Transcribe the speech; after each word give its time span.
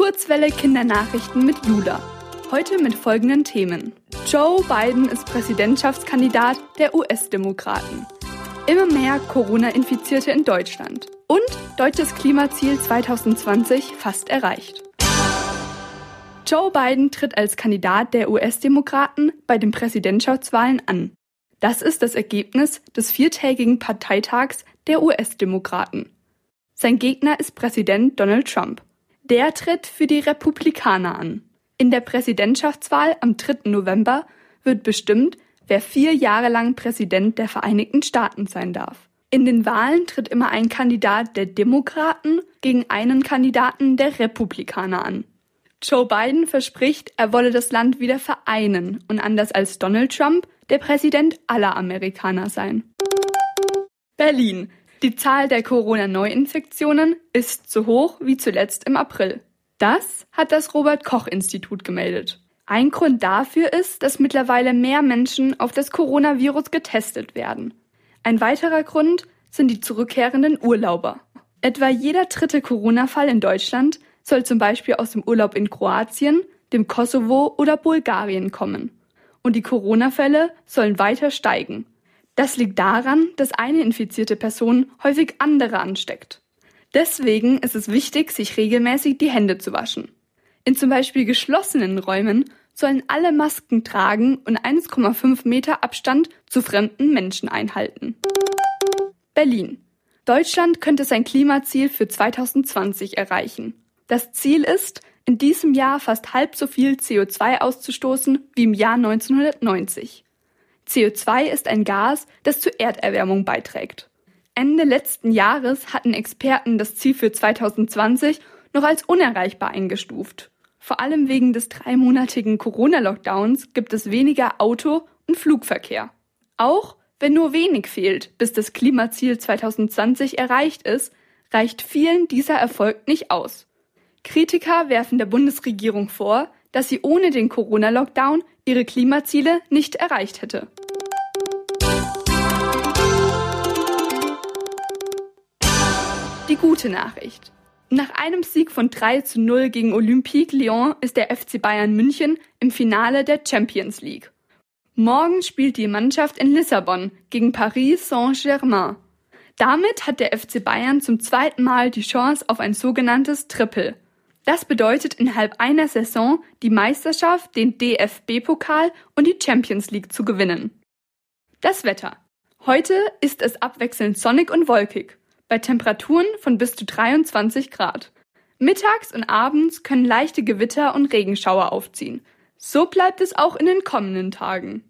Kurzwelle 0.00 0.48
Kindernachrichten 0.48 1.44
mit 1.44 1.66
Jula. 1.66 2.00
Heute 2.50 2.82
mit 2.82 2.94
folgenden 2.94 3.44
Themen. 3.44 3.92
Joe 4.26 4.62
Biden 4.62 5.06
ist 5.06 5.26
Präsidentschaftskandidat 5.26 6.56
der 6.78 6.94
US-Demokraten. 6.94 8.06
Immer 8.66 8.86
mehr 8.86 9.18
Corona-Infizierte 9.18 10.30
in 10.30 10.44
Deutschland. 10.44 11.06
Und 11.26 11.44
deutsches 11.76 12.14
Klimaziel 12.14 12.80
2020 12.80 13.92
fast 13.94 14.30
erreicht. 14.30 14.82
Joe 16.46 16.70
Biden 16.70 17.10
tritt 17.10 17.36
als 17.36 17.58
Kandidat 17.58 18.14
der 18.14 18.30
US-Demokraten 18.30 19.32
bei 19.46 19.58
den 19.58 19.70
Präsidentschaftswahlen 19.70 20.80
an. 20.86 21.12
Das 21.60 21.82
ist 21.82 22.00
das 22.00 22.14
Ergebnis 22.14 22.80
des 22.96 23.12
viertägigen 23.12 23.78
Parteitags 23.78 24.64
der 24.86 25.02
US-Demokraten. 25.02 26.08
Sein 26.72 26.98
Gegner 26.98 27.38
ist 27.38 27.54
Präsident 27.54 28.18
Donald 28.18 28.50
Trump. 28.50 28.80
Der 29.30 29.54
tritt 29.54 29.86
für 29.86 30.08
die 30.08 30.18
Republikaner 30.18 31.16
an. 31.16 31.42
In 31.78 31.92
der 31.92 32.00
Präsidentschaftswahl 32.00 33.16
am 33.20 33.36
3. 33.36 33.70
November 33.70 34.26
wird 34.64 34.82
bestimmt, 34.82 35.38
wer 35.68 35.80
vier 35.80 36.12
Jahre 36.12 36.48
lang 36.48 36.74
Präsident 36.74 37.38
der 37.38 37.46
Vereinigten 37.46 38.02
Staaten 38.02 38.48
sein 38.48 38.72
darf. 38.72 39.08
In 39.30 39.44
den 39.44 39.64
Wahlen 39.64 40.04
tritt 40.08 40.26
immer 40.26 40.50
ein 40.50 40.68
Kandidat 40.68 41.36
der 41.36 41.46
Demokraten 41.46 42.40
gegen 42.60 42.86
einen 42.88 43.22
Kandidaten 43.22 43.96
der 43.96 44.18
Republikaner 44.18 45.04
an. 45.04 45.22
Joe 45.80 46.06
Biden 46.06 46.48
verspricht, 46.48 47.12
er 47.16 47.32
wolle 47.32 47.52
das 47.52 47.70
Land 47.70 48.00
wieder 48.00 48.18
vereinen 48.18 49.04
und 49.06 49.20
anders 49.20 49.52
als 49.52 49.78
Donald 49.78 50.14
Trump 50.14 50.48
der 50.70 50.78
Präsident 50.78 51.38
aller 51.46 51.76
Amerikaner 51.76 52.50
sein. 52.50 52.82
Berlin. 54.16 54.70
Die 55.02 55.14
Zahl 55.14 55.48
der 55.48 55.62
Corona-Neuinfektionen 55.62 57.16
ist 57.32 57.70
so 57.70 57.86
hoch 57.86 58.20
wie 58.20 58.36
zuletzt 58.36 58.84
im 58.84 58.98
April. 58.98 59.40
Das 59.78 60.26
hat 60.30 60.52
das 60.52 60.74
Robert 60.74 61.04
Koch 61.04 61.26
Institut 61.26 61.84
gemeldet. 61.84 62.42
Ein 62.66 62.90
Grund 62.90 63.22
dafür 63.22 63.72
ist, 63.72 64.02
dass 64.02 64.18
mittlerweile 64.18 64.74
mehr 64.74 65.00
Menschen 65.00 65.58
auf 65.58 65.72
das 65.72 65.90
Coronavirus 65.90 66.70
getestet 66.70 67.34
werden. 67.34 67.72
Ein 68.24 68.42
weiterer 68.42 68.82
Grund 68.82 69.26
sind 69.50 69.70
die 69.70 69.80
zurückkehrenden 69.80 70.58
Urlauber. 70.60 71.20
Etwa 71.62 71.88
jeder 71.88 72.26
dritte 72.26 72.60
Corona-Fall 72.60 73.30
in 73.30 73.40
Deutschland 73.40 74.00
soll 74.22 74.44
zum 74.44 74.58
Beispiel 74.58 74.96
aus 74.96 75.12
dem 75.12 75.22
Urlaub 75.22 75.54
in 75.54 75.70
Kroatien, 75.70 76.42
dem 76.74 76.88
Kosovo 76.88 77.54
oder 77.56 77.78
Bulgarien 77.78 78.50
kommen. 78.50 78.90
Und 79.42 79.56
die 79.56 79.62
Corona-Fälle 79.62 80.50
sollen 80.66 80.98
weiter 80.98 81.30
steigen. 81.30 81.86
Das 82.40 82.56
liegt 82.56 82.78
daran, 82.78 83.28
dass 83.36 83.52
eine 83.52 83.82
infizierte 83.82 84.34
Person 84.34 84.90
häufig 85.02 85.34
andere 85.40 85.78
ansteckt. 85.78 86.40
Deswegen 86.94 87.58
ist 87.58 87.76
es 87.76 87.88
wichtig, 87.88 88.30
sich 88.30 88.56
regelmäßig 88.56 89.18
die 89.18 89.28
Hände 89.28 89.58
zu 89.58 89.74
waschen. 89.74 90.10
In 90.64 90.74
zum 90.74 90.88
Beispiel 90.88 91.26
geschlossenen 91.26 91.98
Räumen 91.98 92.46
sollen 92.72 93.02
alle 93.08 93.32
Masken 93.32 93.84
tragen 93.84 94.38
und 94.46 94.58
1,5 94.58 95.46
Meter 95.46 95.84
Abstand 95.84 96.30
zu 96.46 96.62
fremden 96.62 97.12
Menschen 97.12 97.50
einhalten. 97.50 98.16
Berlin. 99.34 99.84
Deutschland 100.24 100.80
könnte 100.80 101.04
sein 101.04 101.24
Klimaziel 101.24 101.90
für 101.90 102.08
2020 102.08 103.18
erreichen. 103.18 103.74
Das 104.06 104.32
Ziel 104.32 104.64
ist, 104.64 105.02
in 105.26 105.36
diesem 105.36 105.74
Jahr 105.74 106.00
fast 106.00 106.32
halb 106.32 106.56
so 106.56 106.66
viel 106.66 106.94
CO2 106.94 107.58
auszustoßen 107.58 108.48
wie 108.54 108.62
im 108.62 108.72
Jahr 108.72 108.94
1990. 108.94 110.24
CO2 110.90 111.44
ist 111.44 111.68
ein 111.68 111.84
Gas, 111.84 112.26
das 112.42 112.60
zur 112.60 112.78
Erderwärmung 112.80 113.44
beiträgt. 113.44 114.10
Ende 114.56 114.82
letzten 114.82 115.30
Jahres 115.30 115.94
hatten 115.94 116.12
Experten 116.12 116.78
das 116.78 116.96
Ziel 116.96 117.14
für 117.14 117.30
2020 117.30 118.40
noch 118.74 118.82
als 118.82 119.04
unerreichbar 119.04 119.70
eingestuft. 119.70 120.50
Vor 120.78 120.98
allem 120.98 121.28
wegen 121.28 121.52
des 121.52 121.68
dreimonatigen 121.68 122.58
Corona-Lockdowns 122.58 123.72
gibt 123.72 123.92
es 123.92 124.10
weniger 124.10 124.54
Auto- 124.58 125.06
und 125.28 125.36
Flugverkehr. 125.36 126.10
Auch 126.56 126.96
wenn 127.20 127.34
nur 127.34 127.52
wenig 127.52 127.86
fehlt, 127.86 128.36
bis 128.38 128.52
das 128.52 128.72
Klimaziel 128.72 129.38
2020 129.38 130.38
erreicht 130.38 130.82
ist, 130.82 131.12
reicht 131.52 131.82
vielen 131.82 132.26
dieser 132.28 132.54
Erfolg 132.54 133.06
nicht 133.06 133.30
aus. 133.30 133.66
Kritiker 134.24 134.88
werfen 134.88 135.18
der 135.18 135.26
Bundesregierung 135.26 136.08
vor, 136.08 136.50
dass 136.72 136.88
sie 136.88 137.00
ohne 137.02 137.30
den 137.30 137.48
Corona-Lockdown 137.48 138.42
ihre 138.64 138.84
Klimaziele 138.84 139.60
nicht 139.70 139.96
erreicht 139.96 140.42
hätte. 140.42 140.68
Die 146.48 146.56
gute 146.56 146.88
Nachricht. 146.88 147.52
Nach 147.90 148.10
einem 148.10 148.42
Sieg 148.42 148.70
von 148.70 148.90
3 148.90 149.22
zu 149.22 149.40
0 149.40 149.70
gegen 149.70 149.92
Olympique 149.92 150.56
Lyon 150.56 150.94
ist 151.00 151.16
der 151.16 151.34
FC 151.34 151.60
Bayern 151.60 151.94
München 151.94 152.38
im 152.60 152.70
Finale 152.70 153.24
der 153.24 153.40
Champions 153.48 154.00
League. 154.00 154.30
Morgen 154.94 155.42
spielt 155.42 155.76
die 155.76 155.88
Mannschaft 155.88 156.38
in 156.38 156.52
Lissabon 156.52 157.10
gegen 157.30 157.52
Paris 157.52 158.08
Saint-Germain. 158.08 158.96
Damit 159.56 160.06
hat 160.06 160.20
der 160.20 160.36
FC 160.38 160.62
Bayern 160.62 161.00
zum 161.00 161.20
zweiten 161.20 161.62
Mal 161.62 161.90
die 161.90 162.02
Chance 162.02 162.44
auf 162.48 162.60
ein 162.60 162.74
sogenanntes 162.74 163.48
Triple. 163.48 163.96
Das 164.44 164.64
bedeutet 164.64 165.14
innerhalb 165.14 165.60
einer 165.60 165.88
Saison 165.88 166.42
die 166.62 166.70
Meisterschaft, 166.70 167.56
den 167.56 167.78
DFB-Pokal 167.78 168.92
und 169.14 169.26
die 169.26 169.38
Champions 169.42 169.90
League 169.90 170.12
zu 170.12 170.24
gewinnen. 170.24 170.80
Das 171.60 171.84
Wetter. 171.84 172.16
Heute 172.66 172.94
ist 173.20 173.42
es 173.42 173.60
abwechselnd 173.60 174.18
sonnig 174.18 174.50
und 174.50 174.68
wolkig, 174.68 175.18
bei 175.48 175.58
Temperaturen 175.58 176.26
von 176.40 176.58
bis 176.58 176.74
zu 176.74 176.84
23 176.84 177.70
Grad. 177.70 178.12
Mittags 178.58 179.14
und 179.14 179.24
abends 179.24 179.82
können 179.82 180.04
leichte 180.04 180.42
Gewitter 180.42 180.94
und 180.94 181.12
Regenschauer 181.12 181.72
aufziehen. 181.72 182.24
So 182.56 182.86
bleibt 182.86 183.22
es 183.22 183.34
auch 183.34 183.56
in 183.56 183.66
den 183.66 183.84
kommenden 183.84 184.30
Tagen. 184.30 184.84